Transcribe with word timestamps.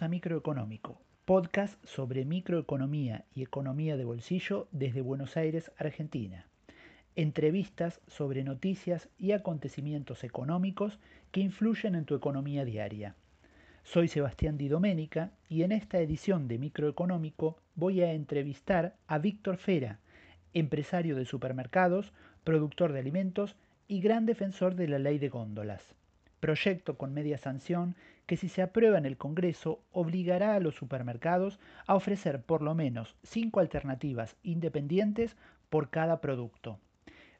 A 0.00 0.08
Microeconómico, 0.08 1.02
podcast 1.26 1.76
sobre 1.84 2.24
microeconomía 2.24 3.26
y 3.34 3.42
economía 3.42 3.98
de 3.98 4.06
bolsillo 4.06 4.66
desde 4.72 5.02
Buenos 5.02 5.36
Aires, 5.36 5.70
Argentina. 5.76 6.46
Entrevistas 7.14 8.00
sobre 8.06 8.42
noticias 8.42 9.10
y 9.18 9.32
acontecimientos 9.32 10.24
económicos 10.24 10.98
que 11.30 11.40
influyen 11.40 11.94
en 11.94 12.06
tu 12.06 12.14
economía 12.14 12.64
diaria. 12.64 13.16
Soy 13.82 14.08
Sebastián 14.08 14.56
Di 14.56 14.68
Domenica 14.68 15.32
y 15.50 15.62
en 15.62 15.72
esta 15.72 15.98
edición 15.98 16.48
de 16.48 16.58
Microeconómico 16.58 17.58
voy 17.74 18.00
a 18.00 18.14
entrevistar 18.14 18.96
a 19.08 19.18
Víctor 19.18 19.58
Fera, 19.58 19.98
empresario 20.54 21.16
de 21.16 21.26
supermercados, 21.26 22.14
productor 22.44 22.92
de 22.92 23.00
alimentos 23.00 23.56
y 23.88 24.00
gran 24.00 24.24
defensor 24.24 24.74
de 24.74 24.88
la 24.88 24.98
ley 24.98 25.18
de 25.18 25.28
góndolas 25.28 25.94
proyecto 26.42 26.98
con 26.98 27.14
media 27.14 27.38
sanción 27.38 27.94
que 28.26 28.36
si 28.36 28.48
se 28.48 28.62
aprueba 28.62 28.98
en 28.98 29.06
el 29.06 29.16
Congreso 29.16 29.80
obligará 29.92 30.56
a 30.56 30.60
los 30.60 30.74
supermercados 30.74 31.60
a 31.86 31.94
ofrecer 31.94 32.42
por 32.42 32.62
lo 32.62 32.74
menos 32.74 33.14
cinco 33.22 33.60
alternativas 33.60 34.36
independientes 34.42 35.36
por 35.70 35.88
cada 35.88 36.20
producto. 36.20 36.80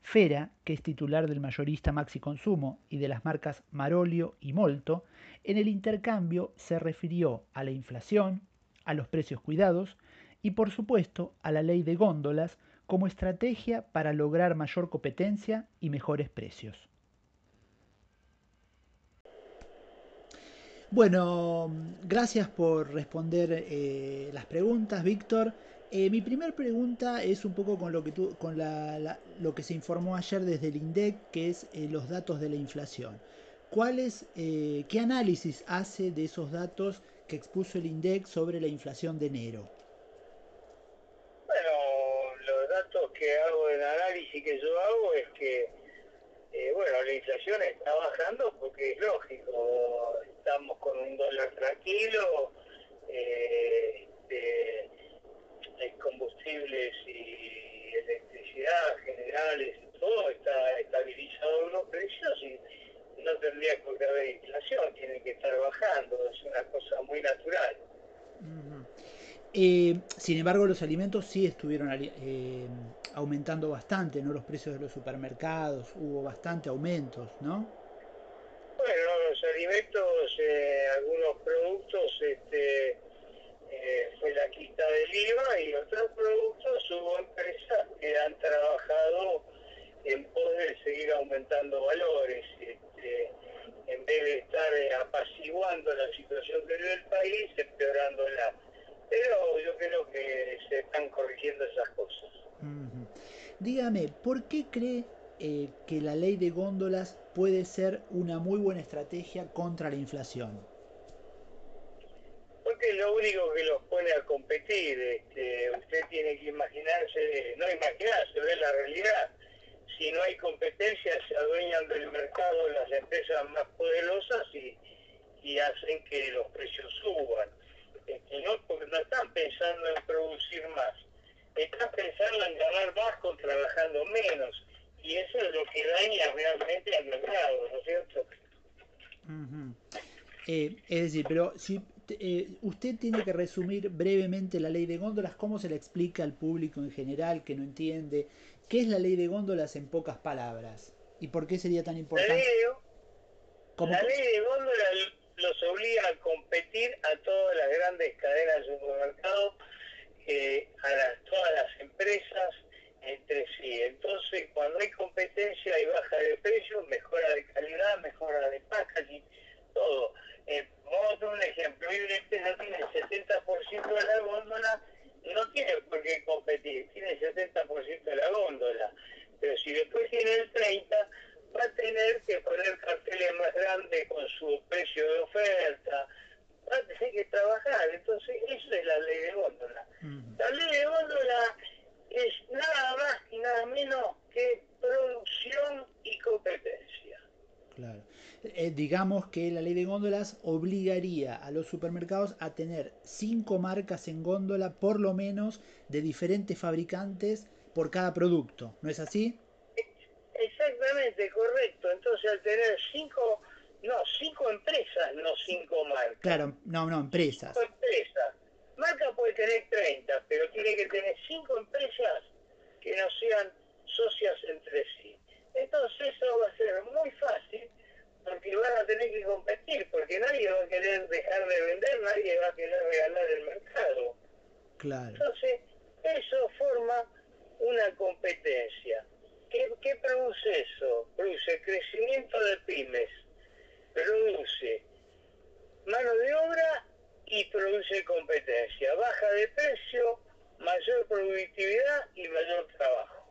Fera, 0.03 0.51
que 0.63 0.73
es 0.73 0.83
titular 0.83 1.29
del 1.29 1.41
mayorista 1.41 1.91
Maxi 1.91 2.21
Consumo 2.21 2.79
y 2.89 2.99
de 2.99 3.09
las 3.09 3.25
marcas 3.25 3.65
Marolio 3.73 4.37
y 4.41 4.53
Molto, 4.53 5.05
en 5.43 5.59
el 5.59 5.67
intercambio 5.67 6.53
se 6.55 6.79
refirió 6.79 7.43
a 7.55 7.65
la 7.65 7.73
inflación, 7.73 8.41
a 8.85 8.95
los 8.95 9.09
precios 9.09 9.41
cuidados 9.41 9.97
y 10.43 10.53
por 10.53 10.71
supuesto 10.71 11.35
a 11.43 11.51
la 11.51 11.65
ley 11.65 11.83
de 11.83 11.97
góndolas 11.97 12.57
como 12.87 13.09
estrategia 13.09 13.83
para 13.91 14.13
lograr 14.13 14.55
mayor 14.55 14.91
competencia 14.91 15.67
y 15.81 15.91
mejores 15.91 16.29
precios. 16.29 16.92
Bueno, 20.95 21.71
gracias 22.03 22.49
por 22.49 22.93
responder 22.93 23.65
eh, 23.67 24.29
las 24.35 24.45
preguntas, 24.45 25.03
Víctor. 25.03 25.55
Eh, 25.91 26.11
mi 26.11 26.21
primera 26.21 26.55
pregunta 26.55 27.25
es 27.25 27.47
un 27.47 27.55
poco 27.55 27.79
con 27.79 27.93
lo 27.93 28.05
que 28.05 28.13
tú, 28.13 28.37
con 28.37 28.59
lo 29.41 29.55
que 29.55 29.63
se 29.63 29.73
informó 29.73 30.17
ayer 30.17 30.43
desde 30.43 30.69
el 30.69 30.77
INDEC, 30.77 31.31
que 31.31 31.49
es 31.49 31.67
eh, 31.73 31.89
los 31.91 32.11
datos 32.11 32.41
de 32.41 32.51
la 32.51 32.57
inflación. 32.57 33.19
¿Cuáles, 33.71 34.27
qué 34.35 35.01
análisis 35.01 35.65
hace 35.67 36.11
de 36.11 36.25
esos 36.25 36.53
datos 36.53 37.01
que 37.27 37.37
expuso 37.37 37.79
el 37.79 37.87
INDEC 37.87 38.27
sobre 38.27 38.61
la 38.61 38.67
inflación 38.67 39.19
de 39.19 39.27
enero? 39.29 39.71
Bueno, 41.47 41.71
los 42.37 42.69
datos 42.69 43.13
que 43.13 43.39
hago 43.39 43.71
en 43.71 43.83
análisis 43.83 44.45
que 44.45 44.61
yo 44.61 44.79
hago 44.79 45.15
es 45.15 45.29
que, 45.31 45.71
bueno, 46.75 47.03
la 47.03 47.15
inflación 47.15 47.63
está 47.63 47.95
bajando 47.95 48.53
porque 48.61 48.93
es 48.93 49.01
lógico 49.01 50.02
eh, 53.09 54.09
de, 54.29 54.91
combustibles 56.01 56.95
y 57.07 57.97
electricidad 57.97 58.97
generales, 59.05 59.77
todo 60.01 60.31
está 60.31 60.81
estabilizado 60.81 61.67
en 61.67 61.73
los 61.73 61.89
precios 61.89 62.43
y 62.43 63.23
no 63.23 63.37
tendría 63.39 63.75
qué 63.77 64.05
haber 64.05 64.31
inflación, 64.31 64.95
tiene 64.95 65.23
que 65.23 65.31
estar 65.31 65.57
bajando, 65.59 66.19
es 66.31 66.43
una 66.43 66.65
cosa 66.65 67.03
muy 67.03 67.21
natural. 67.23 67.77
Eh, 69.55 70.01
sin 70.17 70.39
embargo, 70.39 70.67
los 70.67 70.83
alimentos 70.83 71.27
sí 71.27 71.47
estuvieron 71.47 71.91
eh, 71.93 72.67
aumentando 73.15 73.69
bastante, 73.69 74.23
¿no? 74.23 74.33
Los 74.33 74.45
precios 74.45 74.75
de 74.75 74.81
los 74.81 74.91
supermercados, 74.91 75.93
hubo 75.95 76.23
bastante 76.23 76.69
aumentos, 76.69 77.31
¿no? 77.41 77.82
Alimentos, 79.63 80.39
eh, 80.39 80.87
algunos 80.97 81.37
productos 81.45 82.13
este, 82.21 82.91
eh, 83.71 84.11
fue 84.21 84.35
la 84.35 84.49
quita 84.51 84.85
del 84.87 85.15
IVA 85.15 85.61
y 85.61 85.75
otros 85.75 86.11
productos 86.15 86.91
hubo 86.91 87.19
empresas 87.19 87.87
que 88.01 88.19
han 88.19 88.39
trabajado 88.39 89.45
en 90.05 90.25
pos 90.25 90.57
de 90.59 90.77
seguir 90.83 91.13
aumentando 91.13 91.85
valores. 91.85 92.45
Este, 92.61 93.31
en 93.87 94.07
vez 94.07 94.25
de 94.25 94.39
estar 94.39 94.75
eh, 94.75 94.95
apaciguando 94.95 95.93
la 95.95 96.09
situación 96.17 96.67
que 96.67 96.77
vive 96.77 96.93
el 96.95 97.05
país, 97.05 97.51
empeorándola. 97.57 98.55
Pero 99.11 99.59
yo 99.61 99.77
creo 99.77 100.11
que 100.11 100.59
se 100.69 100.79
están 100.81 101.09
corrigiendo 101.11 101.65
esas 101.65 101.89
cosas. 101.91 102.31
Dígame, 103.59 104.09
¿por 104.25 104.45
qué 104.49 104.65
cree 104.71 105.05
eh, 105.45 105.71
que 105.89 106.01
la 106.01 106.15
ley 106.15 106.37
de 106.37 106.51
góndolas 106.51 107.19
puede 107.35 107.65
ser 107.65 108.01
una 108.11 108.39
muy 108.39 108.61
buena 108.61 108.81
estrategia 108.81 109.53
contra 109.53 109.91
la 109.91 109.97
inflación? 109.97 110.65
Porque 112.63 112.91
es 112.91 112.95
lo 112.95 113.13
único 113.13 113.53
que 113.53 113.65
los 113.65 113.83
pone 113.91 114.13
a 114.13 114.21
competir. 114.23 115.01
Este, 115.01 115.69
usted 115.73 116.01
tiene 116.11 116.39
que 116.39 116.47
imaginarse, 116.47 117.57
no 117.57 117.69
imaginarse, 117.69 118.41
ver 118.41 118.59
la 118.59 118.71
realidad. 118.71 119.31
Si 119.99 120.13
no 120.13 120.23
hay 120.23 120.37
competencia, 120.37 121.13
se 121.27 121.37
adueñan 121.37 121.89
del 121.89 122.13
mercado 122.13 122.69
las 122.69 122.93
empresas 122.93 123.51
más 123.51 123.67
poderosas 123.77 124.47
y, 124.55 124.79
hacen 125.59 126.05
que 126.05 126.31
los 126.31 126.47
precios 126.53 126.89
suban. 127.03 127.49
Este, 128.07 128.43
no, 128.43 128.63
porque 128.69 128.87
no 128.87 128.97
están 128.97 129.33
pensando 129.33 129.89
en 129.89 130.07
producir 130.07 130.69
más, 130.69 130.95
están 131.57 131.91
pensando 131.91 132.45
en 132.45 132.59
ganar 132.59 132.95
más 132.95 133.17
con 133.17 133.37
trabajando 133.39 134.05
menos 134.05 134.65
y 135.03 135.17
eso 135.17 135.39
es 135.39 135.55
lo 135.55 135.65
que 135.65 135.87
daña 135.87 136.33
realmente 136.35 136.97
al 136.97 137.05
mercado, 137.07 137.69
¿no 137.71 137.79
es 137.79 137.85
cierto? 137.85 138.27
Eh, 140.47 140.77
es 140.93 141.05
decir, 141.05 141.25
pero 141.27 141.55
si 141.57 141.81
eh, 142.11 142.49
usted 142.61 142.97
tiene 142.99 143.25
que 143.25 143.33
resumir 143.33 143.89
brevemente 143.89 144.61
la 144.61 144.69
ley 144.69 144.85
de 144.85 144.99
góndolas, 144.99 145.35
¿cómo 145.37 145.59
se 145.59 145.71
la 145.71 145.77
explica 145.77 146.23
al 146.23 146.35
público 146.35 146.81
en 146.81 146.91
general 146.91 147.45
que 147.45 147.55
no 147.55 147.63
entiende? 147.63 148.29
¿Qué 148.69 148.81
es 148.81 148.89
la 148.89 148.99
ley 148.99 149.17
de 149.17 149.27
góndolas 149.27 149.75
en 149.77 149.89
pocas 149.89 150.19
palabras? 150.19 150.93
¿Y 151.19 151.29
por 151.29 151.47
qué 151.47 151.59
sería 151.59 151.83
tan 151.83 151.97
importante? 151.97 152.35
La 152.35 154.03
ley 154.03 154.23
de, 154.33 154.41
góndolas 154.41 155.13
los 155.37 155.63
obliga 155.63 156.09
a 156.09 156.15
competir 156.17 156.91
a 157.05 157.17
todas 157.25 157.57
las 157.57 157.71
grandes 157.71 158.15
cadenas 158.19 158.67
de 158.67 158.79
supermercados, 158.79 159.55
eh, 160.27 160.69
a 160.83 161.25
todas 161.25 161.53
las 161.55 161.81
empresas, 161.81 162.55
entre 163.01 163.47
sí. 163.57 163.81
Entonces, 163.81 164.51
cuando 164.53 164.79
hay 164.79 164.91
competencia 164.91 165.81
y 165.81 165.87
baja 165.87 166.17
de 166.19 166.37
precio, 166.37 166.83
mejora 166.83 167.35
de 167.35 167.47
calidad, 167.47 167.99
mejora 168.01 168.51
de 168.51 168.61
packaging, 168.61 169.25
todo. 169.73 170.13
Eh, 170.47 170.67
vamos 170.85 171.15
a 171.15 171.19
poner 171.19 171.35
un 171.35 171.43
ejemplo. 171.43 171.89
Empresa 171.91 172.57
tiene 172.59 172.77
el 172.77 172.87
70% 172.89 173.95
de 173.95 174.05
la 174.05 174.19
góndola, 174.21 174.83
no 175.35 175.53
tiene 175.53 175.77
por 175.83 176.03
qué 176.03 176.25
competir, 176.25 176.89
tiene 176.93 177.13
el 177.13 177.21
70% 177.21 178.03
de 178.03 178.17
la 178.17 178.29
góndola. 178.31 178.93
Pero 179.41 179.57
si 179.59 179.73
después 179.73 180.11
tiene 180.11 180.35
el 180.35 180.53
30%, 180.53 180.87
va 181.55 181.65
a 181.65 181.75
tener 181.75 182.23
que 182.23 182.39
poner 182.41 182.79
carteles 182.79 183.35
más 183.35 183.55
grandes 183.55 184.09
con 184.09 184.27
su 184.39 184.63
precio 184.69 185.13
de 185.13 185.21
oferta, 185.21 186.09
va 186.71 186.77
a 186.77 186.83
tener 186.83 187.13
que 187.13 187.25
trabajar. 187.27 187.89
Entonces, 187.93 188.37
eso 188.49 188.73
es 188.73 188.85
la 188.85 188.99
ley 189.01 189.19
de 189.19 189.33
góndola. 189.33 189.87
La 190.39 190.51
ley 190.51 190.79
de 190.79 190.87
góndola 190.87 191.57
es 192.11 192.51
nada 192.51 192.97
más 192.97 193.21
y 193.31 193.39
nada 193.39 193.67
menos 193.67 194.17
que 194.33 194.63
producción 194.81 195.87
y 196.05 196.19
competencia. 196.19 197.22
Claro. 197.75 198.05
Eh, 198.45 198.71
digamos 198.71 199.29
que 199.29 199.51
la 199.51 199.63
ley 199.63 199.75
de 199.75 199.85
góndolas 199.85 200.39
obligaría 200.43 201.37
a 201.37 201.51
los 201.51 201.67
supermercados 201.67 202.37
a 202.39 202.55
tener 202.55 202.93
cinco 203.03 203.59
marcas 203.59 204.09
en 204.09 204.23
góndola, 204.23 204.75
por 204.75 205.01
lo 205.01 205.15
menos, 205.15 205.63
de 205.89 206.03
diferentes 206.03 206.59
fabricantes 206.59 207.49
por 207.75 207.91
cada 207.91 208.13
producto. 208.13 208.77
¿No 208.83 208.91
es 208.91 209.01
así? 209.01 209.41
Exactamente, 210.35 211.31
correcto. 211.31 211.91
Entonces, 211.91 212.31
al 212.31 212.43
tener 212.43 212.77
cinco, 212.93 213.41
no, 213.83 213.95
cinco 214.19 214.51
empresas, 214.51 215.15
no 215.15 215.31
cinco 215.47 215.85
marcas. 215.87 216.19
Claro, 216.21 216.59
no, 216.65 216.91
no, 216.91 217.01
empresas. 217.01 217.57
Cinco 217.57 217.73
empresas 217.73 218.35
Marca 218.77 219.13
puede 219.15 219.33
tener 219.35 219.65
30, 219.71 220.25
pero 220.29 220.51
tiene 220.51 220.75
que 220.75 220.87
tener 220.87 221.15
5 221.29 221.59
empresas 221.59 222.25
que 222.81 222.97
no 222.97 223.09
sean 223.21 223.53
socias 223.85 224.37
entre 224.49 224.85
sí. 224.97 225.12
Entonces 225.55 226.15
eso 226.15 226.39
va 226.39 226.47
a 226.49 226.57
ser 226.57 226.83
muy 226.85 227.11
fácil 227.13 227.71
porque 228.25 228.57
van 228.57 228.77
a 228.79 228.87
tener 228.87 229.11
que 229.11 229.23
competir, 229.25 229.89
porque 229.91 230.19
nadie 230.19 230.51
va 230.51 230.63
a 230.63 230.69
querer 230.69 231.09
dejar 231.09 231.49
de 231.49 231.61
vender, 231.63 232.01
nadie 232.03 232.39
va 232.39 232.47
a 232.49 232.55
querer 232.55 232.83
regalar 232.85 233.31
el 233.31 233.45
mercado. 233.45 234.17
Claro. 234.79 235.09
Entonces, 235.09 235.61
eso 236.05 236.49
forma 236.59 237.05
una 237.59 237.95
competencia. 237.97 239.05
¿Qué, 239.51 239.73
¿Qué 239.81 239.97
produce 239.97 240.61
eso? 240.61 241.09
Produce 241.17 241.63
crecimiento 241.63 242.39
de 242.43 242.57
pymes, 242.59 243.11
produce 243.93 244.83
mano 245.87 246.15
de 246.15 246.35
obra 246.35 246.87
y 247.27 247.45
produce 247.47 248.05
competencia. 248.05 248.95
Baja 248.95 249.31
de 249.33 249.49
precio, 249.49 250.21
mayor 250.59 251.07
productividad 251.07 252.07
y 252.15 252.29
mayor 252.29 252.67
trabajo. 252.77 253.22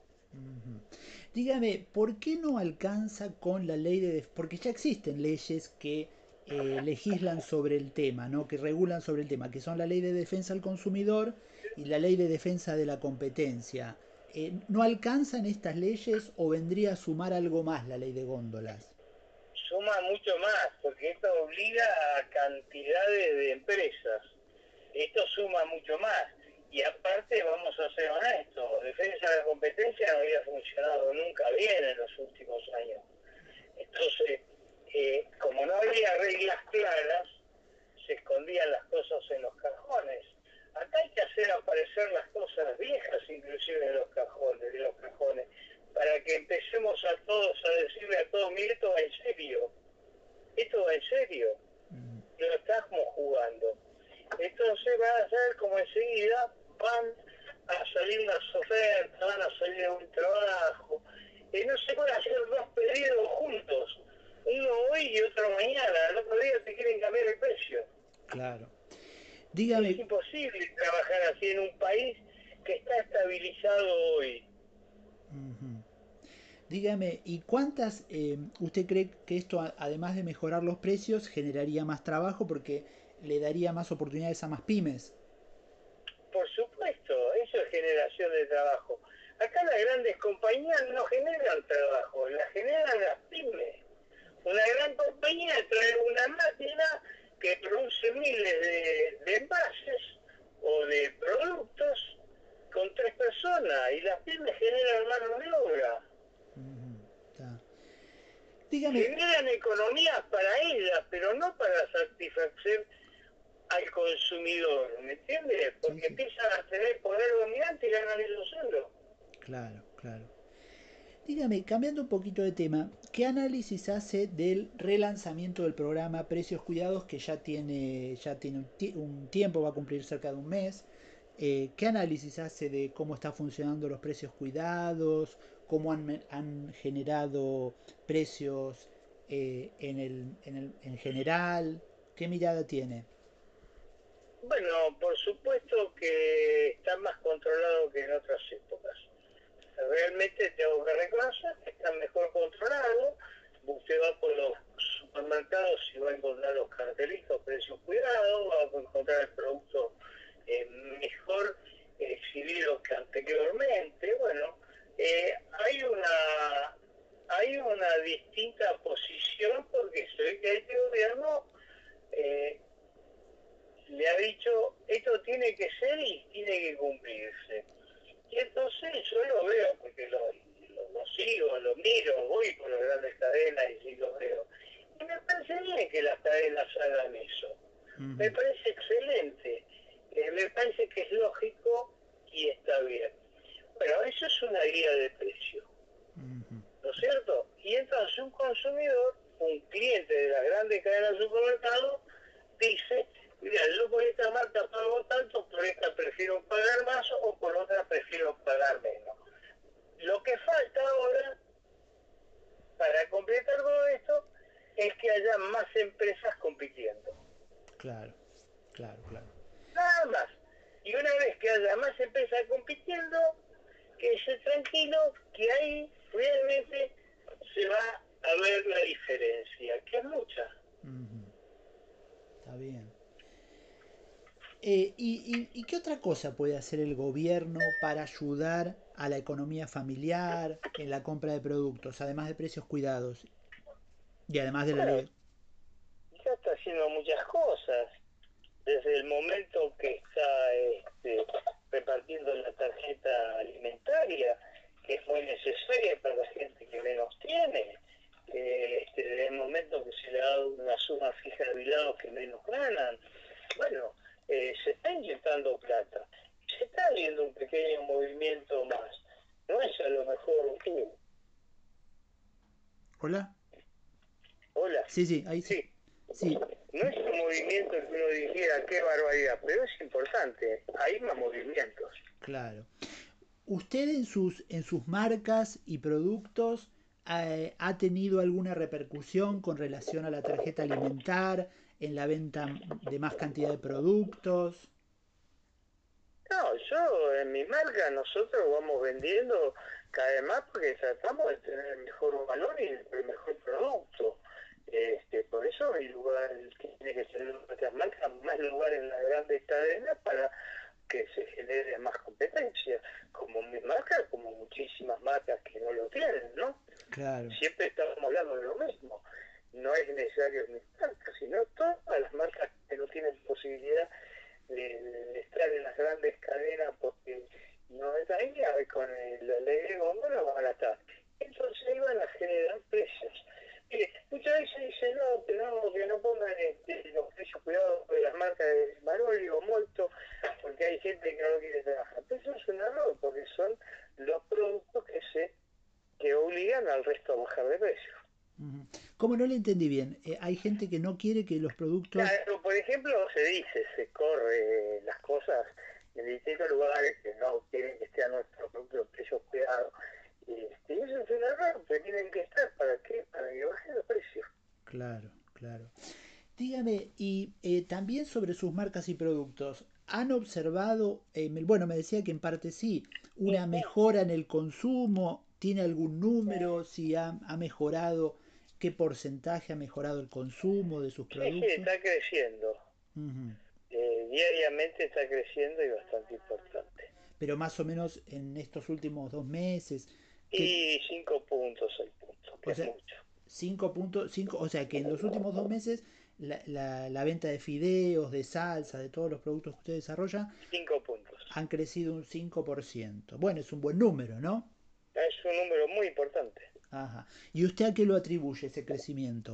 Dígame, 1.33 1.85
¿por 1.93 2.19
qué 2.19 2.35
no 2.35 2.57
alcanza 2.57 3.31
con 3.39 3.65
la 3.65 3.77
ley 3.77 4.01
de... 4.01 4.25
porque 4.35 4.57
ya 4.57 4.69
existen 4.69 5.21
leyes 5.21 5.69
que 5.79 6.09
eh, 6.47 6.81
legislan 6.83 7.41
sobre 7.41 7.77
el 7.77 7.93
tema, 7.93 8.27
¿no? 8.27 8.49
que 8.49 8.57
regulan 8.57 9.01
sobre 9.01 9.21
el 9.21 9.29
tema, 9.29 9.49
que 9.49 9.61
son 9.61 9.77
la 9.77 9.85
ley 9.85 10.01
de 10.01 10.11
defensa 10.11 10.53
al 10.53 10.59
consumidor 10.59 11.33
y 11.77 11.85
la 11.85 11.99
ley 11.99 12.17
de 12.17 12.27
defensa 12.27 12.75
de 12.75 12.85
la 12.85 12.99
competencia. 12.99 13.95
Eh, 14.33 14.51
¿No 14.67 14.81
alcanzan 14.81 15.45
estas 15.45 15.77
leyes 15.77 16.33
o 16.35 16.49
vendría 16.49 16.93
a 16.93 16.95
sumar 16.97 17.31
algo 17.31 17.63
más 17.63 17.87
la 17.87 17.97
ley 17.97 18.11
de 18.11 18.25
góndolas? 18.25 18.89
Suma 19.69 20.01
mucho 20.09 20.37
más, 20.39 20.67
porque 20.81 21.11
esto 21.11 21.27
obliga 21.43 21.85
a 22.17 22.29
cantidades 22.29 23.35
de 23.37 23.51
empresas. 23.53 24.21
Esto 24.93 25.25
suma 25.27 25.63
mucho 25.65 25.97
más. 25.99 26.25
Y 26.71 26.81
aparte, 26.81 27.41
vamos 27.43 27.73
a 27.79 27.95
ser 27.95 28.11
honestos, 28.11 28.60
competencia 29.51 30.13
no 30.13 30.19
había 30.19 30.41
funcionado 30.43 31.13
nunca 31.13 31.49
bien 31.51 31.83
en 31.83 31.97
los 31.97 32.17
últimos 32.19 32.63
años. 32.73 33.01
Entonces, 33.77 34.39
eh, 34.93 35.27
como 35.39 35.65
no 35.65 35.75
había 35.75 36.15
reglas 36.19 36.57
claras, 36.71 37.27
se 38.07 38.13
escondían 38.13 38.71
las 38.71 38.85
cosas 38.85 39.19
en 39.31 39.41
los 39.41 39.53
cajones. 39.57 40.21
Acá 40.73 40.99
hay 41.03 41.09
que 41.09 41.21
hacer 41.21 41.51
aparecer 41.51 42.11
las 42.13 42.27
cosas 42.29 42.77
viejas, 42.77 43.21
inclusive 43.27 43.85
en 43.87 43.95
los 43.95 44.07
cajones, 44.11 44.71
de 44.71 44.79
los 44.79 44.95
cajones, 44.95 45.45
para 45.93 46.23
que 46.23 46.35
empecemos 46.35 47.03
a 47.03 47.17
todos 47.25 47.65
a 47.65 47.69
decirle 47.83 48.17
a 48.19 48.29
todos, 48.29 48.51
mire, 48.53 48.71
esto 48.71 48.89
va 48.89 49.01
en 49.01 49.11
serio, 49.11 49.69
esto 50.55 50.85
va 50.85 50.93
en 50.93 51.01
serio, 51.01 51.47
lo 52.37 52.53
estamos 52.55 53.05
jugando. 53.15 53.77
Entonces 54.39 54.97
van 54.97 55.23
a 55.23 55.29
ser 55.29 55.57
como 55.57 55.77
enseguida 55.77 56.53
van 56.79 57.30
a 57.73 57.93
salir 57.93 58.19
unas 58.21 58.55
ofertas, 58.55 59.19
van 59.19 59.41
a 59.41 59.59
salir 59.59 59.89
un 59.89 60.11
trabajo, 60.11 61.01
y 61.53 61.65
no 61.65 61.77
se 61.77 61.93
puede 61.93 62.11
hacer 62.11 62.33
dos 62.49 62.67
pedidos 62.75 63.27
juntos, 63.27 63.99
uno 64.45 64.69
hoy 64.91 65.07
y 65.07 65.21
otro 65.21 65.49
mañana, 65.51 65.99
el 66.09 66.17
otro 66.17 66.39
día 66.39 66.63
te 66.65 66.75
quieren 66.75 66.99
cambiar 66.99 67.27
el 67.27 67.39
precio. 67.39 67.85
Claro. 68.27 68.67
Dígame. 69.53 69.91
Es 69.91 69.99
imposible 69.99 70.73
trabajar 70.77 71.35
así 71.35 71.47
en 71.47 71.59
un 71.59 71.77
país 71.77 72.17
que 72.63 72.75
está 72.75 72.97
estabilizado 72.99 73.93
hoy. 74.15 74.43
Dígame, 76.69 77.19
¿y 77.25 77.41
cuántas, 77.41 78.05
eh, 78.09 78.37
usted 78.61 78.85
cree 78.85 79.09
que 79.25 79.35
esto, 79.35 79.59
además 79.77 80.15
de 80.15 80.23
mejorar 80.23 80.63
los 80.63 80.77
precios, 80.77 81.27
generaría 81.27 81.83
más 81.83 82.01
trabajo 82.01 82.47
porque 82.47 82.85
le 83.21 83.41
daría 83.41 83.73
más 83.73 83.91
oportunidades 83.91 84.41
a 84.43 84.47
más 84.47 84.61
pymes? 84.61 85.13
Eso 87.51 87.61
es 87.63 87.69
generación 87.69 88.31
de 88.31 88.45
trabajo. 88.45 89.01
Acá 89.39 89.61
las 89.65 89.81
grandes 89.81 90.15
compañías 90.17 90.87
no 90.93 91.03
generan 91.05 91.67
trabajo, 91.67 92.29
las 92.29 92.49
generan 92.53 93.01
las 93.01 93.17
pymes. 93.29 93.75
Una 94.45 94.61
gran 94.75 94.95
compañía 94.95 95.53
trae 95.69 95.97
una 95.97 96.27
máquina 96.29 97.03
que 97.41 97.57
produce 97.57 98.11
miles 98.13 98.61
de, 99.25 99.35
envases 99.35 100.01
o 100.61 100.85
de 100.85 101.13
productos 101.19 102.17
con 102.71 102.95
tres 102.95 103.13
personas 103.15 103.91
y 103.91 104.01
las 104.01 104.21
pymes 104.21 104.55
generan 104.57 105.07
mano 105.09 105.39
de 105.39 105.51
obra. 105.51 106.01
Generan 108.71 109.47
economías 109.49 110.21
para 110.31 110.57
ellas, 110.61 111.03
pero 111.09 111.33
no 111.33 111.57
para 111.57 111.91
satisfacer 111.91 112.87
al 113.71 113.91
consumidor, 113.91 115.01
¿me 115.03 115.13
entiendes? 115.13 115.73
Porque 115.81 116.07
empiezan 116.07 116.45
a 116.59 116.67
tener 116.67 116.99
poder 117.01 117.29
dominante 117.39 117.87
y 117.87 117.91
ganan 117.91 118.19
ellos 118.19 118.49
solos. 118.49 118.85
Claro, 119.39 119.83
claro. 119.95 120.41
Dígame, 121.27 121.63
cambiando 121.63 122.01
un 122.01 122.09
poquito 122.09 122.41
de 122.41 122.51
tema, 122.51 122.91
¿qué 123.13 123.25
análisis 123.25 123.87
hace 123.89 124.27
del 124.27 124.71
relanzamiento 124.75 125.63
del 125.63 125.73
programa 125.73 126.27
Precios 126.27 126.61
Cuidados 126.63 127.05
que 127.05 127.19
ya 127.19 127.37
tiene, 127.43 128.15
ya 128.15 128.39
tiene 128.39 128.65
un, 128.95 129.27
tiempo, 129.29 129.61
va 129.61 129.69
a 129.69 129.73
cumplir 129.73 130.03
cerca 130.03 130.31
de 130.31 130.37
un 130.37 130.47
mes? 130.47 130.83
Eh, 131.37 131.69
¿Qué 131.77 131.87
análisis 131.87 132.39
hace 132.39 132.69
de 132.69 132.91
cómo 132.91 133.13
están 133.13 133.33
funcionando 133.33 133.87
los 133.87 133.99
precios 133.99 134.33
cuidados? 134.33 135.37
¿Cómo 135.67 135.93
han, 135.93 136.21
han 136.29 136.73
generado 136.73 137.75
precios 138.05 138.89
eh, 139.29 139.71
en, 139.79 139.99
el, 139.99 140.35
en, 140.43 140.57
el, 140.57 140.73
en 140.81 140.97
general? 140.97 141.81
¿Qué 142.15 142.27
mirada 142.27 142.67
tiene? 142.67 143.05
Bueno, 144.43 144.97
por 144.99 145.15
supuesto 145.17 145.93
que 145.95 146.69
está 146.69 146.97
más 146.97 147.15
controlado 147.17 147.91
que 147.91 147.99
en 148.01 148.13
otras 148.13 148.41
épocas 148.51 148.97
realmente 149.89 150.49
tengo 150.51 150.83
que 150.83 150.93
reconocer 150.93 151.55
que 151.63 151.71
están 151.71 151.97
mejor 151.99 152.31
controlados. 152.31 153.15
Usted 153.65 154.01
va 154.01 154.19
por 154.19 154.35
los 154.35 154.53
supermercados 154.99 155.81
y 155.93 155.99
va 155.99 156.11
a 156.11 156.15
encontrar 156.15 156.55
los 156.55 156.69
cartelitos, 156.69 157.41
precios 157.43 157.79
cuidados, 157.85 158.49
va 158.49 158.61
a 158.61 158.81
encontrar 158.81 159.21
el 159.21 159.29
producto 159.29 159.93
eh, 160.47 160.65
mejor 160.99 161.57
exhibido 161.99 162.81
que 162.83 162.95
anteriormente. 162.95 164.15
Bueno, 164.15 164.57
eh, 164.97 165.33
hay 165.65 165.83
una 165.83 166.75
hay 167.29 167.57
una 167.57 167.97
distinta 167.99 168.77
posición 168.79 169.65
porque 169.71 170.05
se 170.17 170.23
ve 170.23 170.41
que 170.41 170.53
este 170.57 170.77
gobierno 170.77 171.45
eh, 172.11 172.59
le 173.91 174.07
ha 174.07 174.17
dicho 174.17 174.75
esto 174.87 175.21
tiene 175.21 175.53
que 175.55 175.69
ser 175.79 175.99
y 175.99 176.25
tiene 176.31 176.59
que 176.59 176.77
cumplirse. 176.77 177.63
Y 178.29 178.39
entonces 178.39 178.91
yo 179.11 179.23
lo 179.25 179.45
veo, 179.45 179.75
porque 179.81 180.07
lo, 180.07 180.19
sigo, 181.17 181.57
lo 181.59 181.75
miro, 181.75 182.27
voy 182.27 182.53
por 182.55 182.69
las 182.69 182.79
grandes 182.79 183.15
cadenas 183.15 183.65
y 183.71 183.83
sí 183.83 183.95
lo 183.97 184.13
veo. 184.17 184.47
Y 184.99 185.03
me 185.03 185.19
parece 185.21 185.61
bien 185.61 185.89
que 185.89 186.01
las 186.01 186.19
cadenas 186.19 186.67
hagan 186.77 187.15
eso. 187.15 187.57
Me 187.97 188.31
parece 188.31 188.69
excelente. 188.69 189.63
Eh, 190.15 190.31
me 190.31 190.49
parece 190.49 190.87
que 190.89 191.01
es 191.01 191.11
lógico 191.11 191.93
y 192.31 192.49
está 192.49 192.79
bien. 192.81 193.11
Bueno, 193.75 194.01
eso 194.03 194.25
es 194.25 194.41
una 194.43 194.63
guía 194.63 194.91
de 194.91 195.09
precio. 195.11 195.63
¿No 196.15 196.89
es 196.89 196.97
cierto? 196.99 197.47
Y 197.63 197.75
entonces 197.75 198.17
un 198.19 198.31
consumidor, 198.31 199.15
un 199.39 199.59
cliente 199.69 200.13
de 200.13 200.29
las 200.29 200.43
grandes 200.45 200.83
cadenas 200.83 201.11
de 201.11 201.25
supermercados, 201.25 202.01
dice, 202.59 203.07
mira, 203.41 203.61
yo 203.77 203.89
por 203.89 204.03
esta 204.03 204.29
marca 204.31 204.67
pago 204.67 205.05
tanto, 205.05 205.47
por 205.47 205.65
esta 205.65 205.93
prefiero 205.95 206.41
pagar 206.43 206.85
más 206.85 207.05
o 207.23 207.37
por 207.37 207.55
otra 207.57 207.83
prefiero 207.87 208.37
pagar 208.43 208.81
menos. 208.81 209.17
Lo 209.99 210.21
que 210.23 210.37
falta 210.39 210.81
ahora, 210.81 211.37
para 212.77 213.09
completar 213.09 213.57
todo 213.57 213.87
esto, 213.87 214.27
es 214.77 214.93
que 214.95 215.11
haya 215.11 215.37
más 215.37 215.65
empresas 215.75 216.35
compitiendo. 216.37 217.11
Claro, 217.77 218.13
claro, 218.73 219.01
claro. 219.09 219.27
Nada 219.73 220.05
más. 220.05 220.27
Y 220.83 220.95
una 220.95 221.13
vez 221.15 221.37
que 221.37 221.49
haya 221.49 221.75
más 221.77 221.99
empresas 221.99 222.39
compitiendo, 222.49 223.17
que 223.99 224.13
esté 224.13 224.37
tranquilo 224.39 225.13
que 225.33 225.51
ahí 225.51 225.93
realmente 226.11 226.91
se 227.53 227.67
va 227.67 228.01
a 228.23 228.41
ver 228.41 228.65
la 228.65 228.79
diferencia, 228.79 229.79
que 229.81 229.97
es 229.97 230.03
mucha. 230.05 230.47
Está 232.39 232.55
bien. 232.55 233.00
Eh, 234.63 234.93
y, 234.95 235.63
qué 235.63 235.75
otra 235.75 236.01
cosa 236.01 236.37
puede 236.37 236.55
hacer 236.55 236.79
el 236.79 236.95
gobierno 236.95 237.59
para 237.81 238.03
ayudar 238.03 238.75
a 238.95 239.09
la 239.09 239.17
economía 239.17 239.67
familiar 239.67 240.59
en 240.77 240.91
la 240.91 241.01
compra 241.01 241.33
de 241.33 241.41
productos, 241.41 241.99
además 241.99 242.27
de 242.27 242.35
precios 242.35 242.65
cuidados? 242.65 243.25
Y 244.27 244.37
además 244.37 244.67
de 244.67 244.75
la 244.75 244.85
ley. 244.85 245.09
Ya 246.23 246.33
está 246.33 246.51
haciendo 246.51 246.89
muchas 246.89 247.23
cosas. 247.25 247.87
Desde 248.63 248.97
el 248.97 249.05
momento 249.05 249.73
que 249.79 249.95
está 249.95 250.53
este, 250.53 251.25
repartiendo 251.71 252.31
la 252.35 252.51
tarjeta 252.53 253.39
alimentaria, 253.39 254.37
que 254.83 254.93
es 254.93 255.07
muy 255.07 255.23
necesaria 255.23 255.99
para 256.03 256.15
la 256.15 256.27
gente 256.27 256.67
que 256.67 256.81
menos 256.83 257.17
tiene. 257.19 257.77
este, 258.27 259.03
desde 259.03 259.27
el 259.27 259.33
momento 259.33 259.83
que 259.83 259.91
se 259.91 260.11
le 260.11 260.21
ha 260.21 260.25
dado 260.25 260.49
una 260.49 260.77
suma 260.77 261.11
fija 261.13 261.43
de 261.45 261.51
jubilados 261.53 261.97
que 261.97 262.11
menos 262.11 262.39
ganan. 262.45 262.99
Bueno, 263.57 263.93
eh, 264.27 264.53
se 264.63 264.71
está 264.71 264.91
inyectando 264.91 265.57
plata. 265.57 266.05
Se 266.57 266.65
está 266.65 266.89
viendo 266.93 267.23
un 267.23 267.33
pequeño 267.33 267.83
movimiento 267.83 268.65
más. 268.65 268.89
No 269.47 269.61
es 269.61 269.79
a 269.79 269.89
lo 269.89 270.05
mejor... 270.05 270.57
Uh. 270.65 270.91
Hola. 272.99 273.33
Hola. 274.53 274.83
Sí, 274.87 275.05
sí, 275.05 275.23
ahí 275.27 275.41
sí. 275.41 275.69
sí. 276.13 276.37
No 276.73 276.87
es 276.87 276.97
un 276.97 277.17
movimiento 277.17 277.71
que 277.71 277.87
uno 277.87 278.07
dijera 278.07 278.65
qué 278.67 278.81
barbaridad, 278.81 279.39
pero 279.45 279.63
es 279.63 279.81
importante. 279.81 280.63
Hay 280.79 280.99
más 281.01 281.17
movimientos. 281.17 281.91
Claro. 282.19 282.65
¿Usted 283.45 283.89
en 283.89 284.05
sus, 284.05 284.45
en 284.49 284.63
sus 284.63 284.87
marcas 284.87 285.59
y 285.65 285.79
productos 285.79 286.71
eh, 287.09 287.55
ha 287.57 287.77
tenido 287.77 288.19
alguna 288.19 288.53
repercusión 288.53 289.41
con 289.41 289.57
relación 289.57 290.05
a 290.05 290.09
la 290.09 290.21
tarjeta 290.21 290.63
alimentar? 290.63 291.49
En 291.81 291.95
la 291.95 292.05
venta 292.07 292.45
de 292.89 292.99
más 292.99 293.15
cantidad 293.15 293.49
de 293.49 293.57
productos? 293.57 294.69
No, 296.29 296.55
yo 296.55 297.15
en 297.15 297.31
mi 297.31 297.43
marca 297.45 297.89
nosotros 297.89 298.43
vamos 298.51 298.81
vendiendo 298.81 299.53
cada 299.89 300.11
vez 300.11 300.23
más 300.23 300.41
porque 300.53 300.75
tratamos 300.75 301.27
de 301.27 301.37
tener 301.37 301.65
el 301.65 301.83
mejor 301.83 302.25
valor 302.25 302.55
y 302.59 302.67
el 302.67 303.05
mejor 303.05 303.35
producto. 303.37 304.17
Este, 304.67 305.23
por 305.25 305.45
eso 305.45 305.73
hay 305.73 305.89
lugar 305.89 306.29
que 306.59 306.69
tiene 306.79 306.93
que 306.93 307.11
ser 307.11 307.33
nuestras 307.47 307.73
marcas, 307.73 308.11
más 308.23 308.39
lugar 308.39 308.71
en 308.73 308.87
la 308.87 309.01
grandes 309.01 309.43
cadenas 309.45 309.97
para 310.03 310.31
que 310.87 311.05
se 311.15 311.25
genere 311.27 311.77
más 311.79 311.97
competencia, 311.99 312.79
como 313.11 313.41
mi 313.43 313.59
marca, 313.61 313.95
como 314.09 314.31
muchísimas 314.31 315.01
marcas 315.01 315.39
que 315.41 315.59
no 315.59 315.71
lo 315.73 315.87
tienen, 315.87 316.31
¿no? 316.35 316.57
Claro. 316.89 317.29
Siempre 317.31 317.67
estamos 317.67 317.97
hablando 318.01 318.35
de 318.35 318.43
lo 318.43 318.55
mismo. 318.55 319.01
No 319.53 319.73
es 319.75 319.87
necesario 319.89 320.45
mi 320.47 320.61
marca, 320.79 321.11
sino 321.19 321.45
todas 321.57 321.77
las 321.99 322.13
marcas 322.13 322.49
que 322.69 322.77
no 322.77 322.87
tienen 322.87 323.17
posibilidad 323.27 323.89
de, 324.47 325.19
estar 325.19 325.49
en 325.49 325.63
las 325.63 325.77
grandes 325.77 326.17
cadenas 326.19 326.73
porque 326.79 327.23
no 327.69 327.95
están 327.97 328.19
ahí, 328.19 328.65
con 328.65 328.89
el 328.89 329.31
alegre 329.31 329.77
góndola 329.77 330.21
van 330.21 330.45
a 330.45 330.51
estar. 330.51 330.77
Entonces 331.19 331.79
van 331.79 331.99
a 331.99 332.07
generar 332.07 332.59
precios. 332.69 333.25
Mire, 333.69 333.93
muchas 334.09 334.39
veces 334.39 334.67
dicen, 334.67 334.97
no, 334.97 335.23
pero 335.25 335.63
no, 335.63 335.73
que 335.73 335.85
no 335.87 335.97
pongan 335.99 336.33
este, 336.37 336.89
los 336.89 337.13
precios 337.13 337.41
cuidados 337.43 337.87
de 337.87 338.01
las 338.01 338.13
marcas 338.15 338.45
de 338.45 338.77
Maroli 338.81 339.29
o 339.29 339.39
Molto, 339.41 339.89
porque 340.41 340.65
hay 340.65 340.79
gente 340.79 341.15
que 341.15 341.21
no 341.21 341.29
lo 341.29 341.39
quiere 341.39 341.63
trabajar. 341.63 342.03
Pero 342.07 342.21
eso 342.21 342.35
es 342.35 342.47
un 342.49 342.59
error, 342.59 342.97
porque 342.99 343.25
son 343.35 343.57
los 343.97 344.23
productos 344.25 344.83
que 344.85 344.99
se 345.13 345.33
que 345.99 346.13
obligan 346.15 346.67
al 346.67 346.83
resto 346.83 347.13
a 347.13 347.15
bajar 347.17 347.47
de 347.47 347.59
precio. 347.59 347.93
¿Cómo 349.01 349.17
no 349.17 349.25
le 349.25 349.33
entendí 349.33 349.67
bien? 349.67 349.97
Eh, 350.05 350.15
hay 350.21 350.35
gente 350.35 350.69
que 350.69 350.77
no 350.77 350.95
quiere 350.95 351.25
que 351.25 351.37
los 351.37 351.55
productos... 351.55 352.03
Claro, 352.03 352.39
por 352.43 352.53
ejemplo, 352.53 352.91
se 353.11 353.23
dice, 353.23 353.65
se 353.75 353.87
corre 353.87 354.79
las 354.85 354.99
cosas 354.99 355.43
en 355.95 356.05
distintos 356.05 356.47
lugares 356.51 356.97
que 357.01 357.15
no 357.15 357.39
quieren 357.49 357.79
que 357.79 357.85
estén 357.85 358.11
nuestros 358.11 358.51
productos 358.51 358.87
precios 358.89 359.19
cuidados. 359.31 359.73
Este, 360.27 360.75
y 360.75 360.81
eso 360.81 360.99
es 360.99 361.09
un 361.09 361.23
error, 361.23 361.65
que 361.67 361.79
tienen 361.79 362.11
que 362.11 362.19
estar, 362.19 362.51
¿para 362.59 362.77
qué? 362.77 363.03
Para 363.11 363.27
que 363.31 363.43
bajen 363.43 363.75
los 363.75 363.85
precios. 363.87 364.25
Claro, 364.65 365.09
claro. 365.33 365.65
Dígame, 366.37 366.91
y 366.99 367.33
eh, 367.41 367.65
también 367.67 368.05
sobre 368.05 368.35
sus 368.35 368.53
marcas 368.53 368.87
y 368.87 368.93
productos, 368.93 369.65
¿han 369.87 370.11
observado, 370.11 371.01
eh, 371.15 371.27
bueno, 371.41 371.65
me 371.65 371.75
decía 371.75 372.03
que 372.03 372.11
en 372.11 372.19
parte 372.19 372.51
sí, 372.51 372.83
una 373.15 373.47
mejora 373.47 374.01
en 374.01 374.11
el 374.11 374.27
consumo 374.27 375.25
¿Tiene 375.41 375.61
algún 375.61 375.99
número? 375.99 376.63
¿Si 376.65 376.93
ha, 376.93 377.13
mejorado? 377.35 378.15
¿Qué 378.61 378.71
porcentaje 378.71 379.53
ha 379.53 379.55
mejorado 379.55 379.99
el 379.99 380.07
consumo 380.07 380.81
de 380.81 380.91
sus 380.91 381.07
productos? 381.07 381.49
Sí, 381.49 381.59
está 381.61 381.79
creciendo. 381.79 382.55
Eh, 383.71 384.07
diariamente 384.11 384.83
está 384.83 385.07
creciendo 385.07 385.63
y 385.63 385.69
bastante 385.69 386.13
importante. 386.13 386.83
Pero 387.17 387.37
más 387.37 387.59
o 387.59 387.65
menos 387.65 387.99
en 388.11 388.37
estos 388.37 388.69
últimos 388.69 389.11
dos 389.11 389.25
meses. 389.25 389.89
Y 390.29 390.79
cinco 390.87 391.25
puntos 391.25 391.73
el 391.79 391.89
punto, 391.89 392.39
que 392.39 392.51
es 392.51 392.59
mucho. 392.59 392.95
Cinco 393.25 393.73
puntos, 393.73 394.11
cinco, 394.11 394.37
o 394.37 394.47
sea 394.47 394.69
que 394.69 394.77
en 394.77 394.91
los 394.91 395.03
últimos 395.03 395.33
dos 395.33 395.49
meses 395.49 395.83
la, 396.19 396.87
la, 396.87 397.03
venta 397.03 397.29
de 397.29 397.39
fideos, 397.39 398.11
de 398.11 398.23
salsa, 398.23 398.77
de 398.77 398.89
todos 398.89 399.09
los 399.09 399.21
productos 399.21 399.53
que 399.53 399.59
usted 399.59 399.73
desarrolla. 399.73 400.27
Cinco 400.51 400.83
puntos. 400.83 401.19
Han 401.33 401.47
crecido 401.47 401.95
un 401.95 402.03
5%. 402.03 403.17
Bueno, 403.17 403.39
es 403.39 403.51
un 403.51 403.59
buen 403.59 403.79
número, 403.79 404.19
¿no? 404.19 404.47
Es 404.93 405.25
un 405.25 405.35
número 405.35 405.67
muy 405.69 405.87
importante. 405.87 406.50
Ajá. 406.71 407.05
¿Y 407.33 407.45
usted 407.45 407.65
a 407.65 407.73
qué 407.73 407.85
lo 407.85 407.95
atribuye 407.95 408.47
ese 408.47 408.65
crecimiento? 408.65 409.31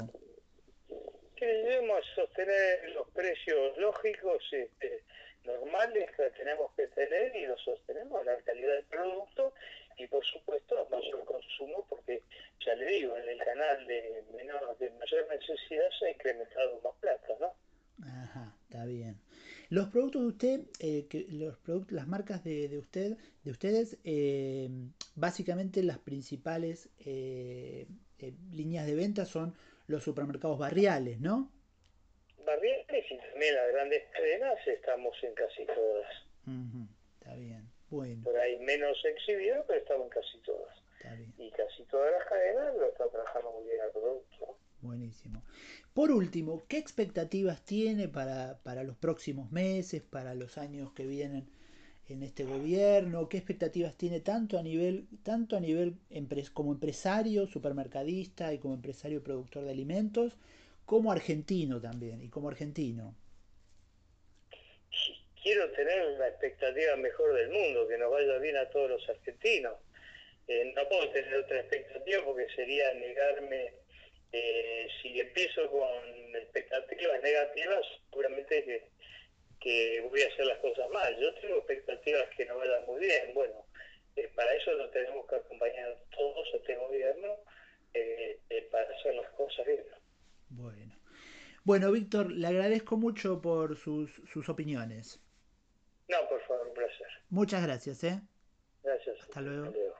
Que 1.35 1.45
debemos 1.45 2.03
sostener 2.15 2.89
los 2.95 3.09
precios 3.11 3.77
lógicos 3.77 4.43
este, 4.51 5.03
normales 5.43 6.09
que 6.15 6.29
tenemos 6.31 6.71
que 6.75 6.87
tener 6.87 7.35
y 7.35 7.45
los 7.45 7.61
sostenemos, 7.61 8.25
la 8.25 8.37
calidad 8.41 8.73
del 8.73 8.85
producto 8.85 9.53
y 9.97 10.07
por 10.07 10.23
supuesto 10.25 10.87
mayor 10.91 11.25
consumo 11.25 11.85
porque 11.89 12.23
ya 12.65 12.75
le 12.75 12.85
digo, 12.85 13.15
en 13.17 13.29
el 13.29 13.37
canal 13.43 13.87
de, 13.87 14.23
menor, 14.35 14.77
de 14.77 14.89
mayor 14.91 15.27
necesidad 15.29 15.89
se 15.99 16.07
ha 16.07 16.11
incrementado 16.11 16.81
más 16.83 16.93
plata, 16.99 17.33
¿no? 17.39 17.53
Ajá, 18.03 18.53
está 18.67 18.85
bien. 18.85 19.26
Los 19.69 19.89
productos 19.89 20.21
de 20.21 20.27
usted, 20.27 20.59
eh, 20.79 21.07
que 21.09 21.25
los 21.29 21.57
productos, 21.57 21.91
las 21.91 22.07
marcas 22.07 22.43
de, 22.43 22.69
de 22.69 22.77
usted, 22.77 23.17
de 23.43 23.51
ustedes, 23.51 23.97
eh, 24.05 24.69
básicamente 25.15 25.83
las 25.83 25.99
principales 25.99 26.89
eh, 27.05 27.87
líneas 28.53 28.85
de 28.85 28.95
venta 28.95 29.25
son 29.25 29.53
los 29.87 30.03
supermercados 30.03 30.57
barriales, 30.57 31.19
¿no? 31.19 31.51
Barriales 32.45 33.05
y 33.11 33.17
también 33.17 33.55
las 33.55 33.71
grandes 33.73 34.03
cadenas 34.13 34.67
estamos 34.67 35.15
en 35.23 35.33
casi 35.33 35.65
todas. 35.65 36.07
Está 37.19 37.35
bien, 37.35 37.69
bueno. 37.89 38.23
Por 38.23 38.37
ahí 38.37 38.57
menos 38.59 38.97
exhibido, 39.03 39.65
pero 39.67 39.79
estamos 39.79 40.03
en 40.05 40.09
casi 40.09 40.37
todas. 40.39 40.77
Está 40.97 41.13
bien. 41.13 41.33
Y 41.37 41.51
casi 41.51 41.83
todas 41.83 42.11
las 42.11 42.23
cadenas 42.25 42.75
lo 42.75 42.85
están 42.87 43.09
trabajando 43.09 43.51
muy 43.51 43.65
bien 43.65 43.81
el 43.85 43.91
producto. 43.91 44.57
Buenísimo. 44.81 45.43
Por 45.93 46.11
último, 46.11 46.63
¿qué 46.67 46.77
expectativas 46.77 47.65
tiene 47.65 48.07
para, 48.07 48.59
para 48.63 48.83
los 48.83 48.95
próximos 48.95 49.51
meses, 49.51 50.03
para 50.03 50.35
los 50.35 50.57
años 50.57 50.93
que 50.93 51.05
vienen 51.05 51.49
en 52.09 52.23
este 52.23 52.43
gobierno? 52.45 53.27
¿Qué 53.27 53.37
expectativas 53.37 53.95
tiene 53.95 54.19
tanto 54.19 54.59
a 54.59 54.61
nivel, 54.61 55.07
tanto 55.23 55.57
a 55.57 55.59
nivel 55.59 55.95
como 56.53 56.73
empresario, 56.73 57.47
supermercadista 57.47 58.53
y 58.53 58.59
como 58.59 58.75
empresario 58.75 59.23
productor 59.23 59.65
de 59.65 59.71
alimentos, 59.71 60.37
como 60.85 61.11
argentino 61.11 61.81
también, 61.81 62.21
y 62.21 62.29
como 62.29 62.47
argentino? 62.47 63.15
Quiero 65.41 65.71
tener 65.71 66.15
una 66.15 66.27
expectativa 66.27 66.95
mejor 66.97 67.33
del 67.33 67.49
mundo, 67.49 67.87
que 67.87 67.97
nos 67.97 68.11
vaya 68.11 68.37
bien 68.37 68.57
a 68.57 68.69
todos 68.69 68.89
los 68.89 69.09
argentinos. 69.09 69.73
Eh, 70.47 70.71
no 70.75 70.87
puedo 70.87 71.09
tener 71.09 71.35
otra 71.35 71.59
expectativa 71.59 72.23
porque 72.23 72.47
sería 72.55 72.93
negarme 72.93 73.73
eh, 74.31 74.87
si 75.01 75.19
empiezo 75.19 75.69
con 75.69 76.35
expectativas 76.35 77.21
negativas, 77.21 77.85
seguramente 78.09 78.63
que, 78.63 78.89
que, 79.59 80.01
voy 80.09 80.21
a 80.21 80.27
hacer 80.27 80.45
las 80.45 80.59
cosas 80.59 80.89
mal. 80.89 81.17
Yo 81.19 81.33
tengo 81.35 81.57
expectativas 81.57 82.27
que 82.35 82.45
no 82.45 82.57
vayan 82.57 82.85
muy 82.85 82.99
bien. 82.99 83.33
Bueno, 83.33 83.65
eh, 84.15 84.29
para 84.35 84.53
eso 84.55 84.73
lo 84.73 84.89
tenemos 84.89 85.25
que 85.27 85.35
acompañar 85.35 85.97
todos 86.15 86.47
este 86.53 86.75
gobierno 86.75 87.35
eh, 87.93 88.39
para 88.71 88.89
hacer 88.95 89.15
las 89.15 89.29
cosas 89.31 89.65
bien. 89.65 89.83
Bueno. 90.49 90.97
Bueno, 91.63 91.91
Víctor, 91.91 92.31
le 92.31 92.47
agradezco 92.47 92.95
mucho 92.95 93.41
por 93.41 93.75
sus, 93.75 94.09
sus 94.31 94.47
opiniones. 94.47 95.19
No, 96.07 96.17
por 96.29 96.41
favor, 96.47 96.67
un 96.67 96.73
placer. 96.73 97.07
Muchas 97.29 97.61
gracias, 97.61 98.03
¿eh? 98.05 98.21
Gracias. 98.83 99.19
Hasta 99.19 99.41
luego. 99.41 99.96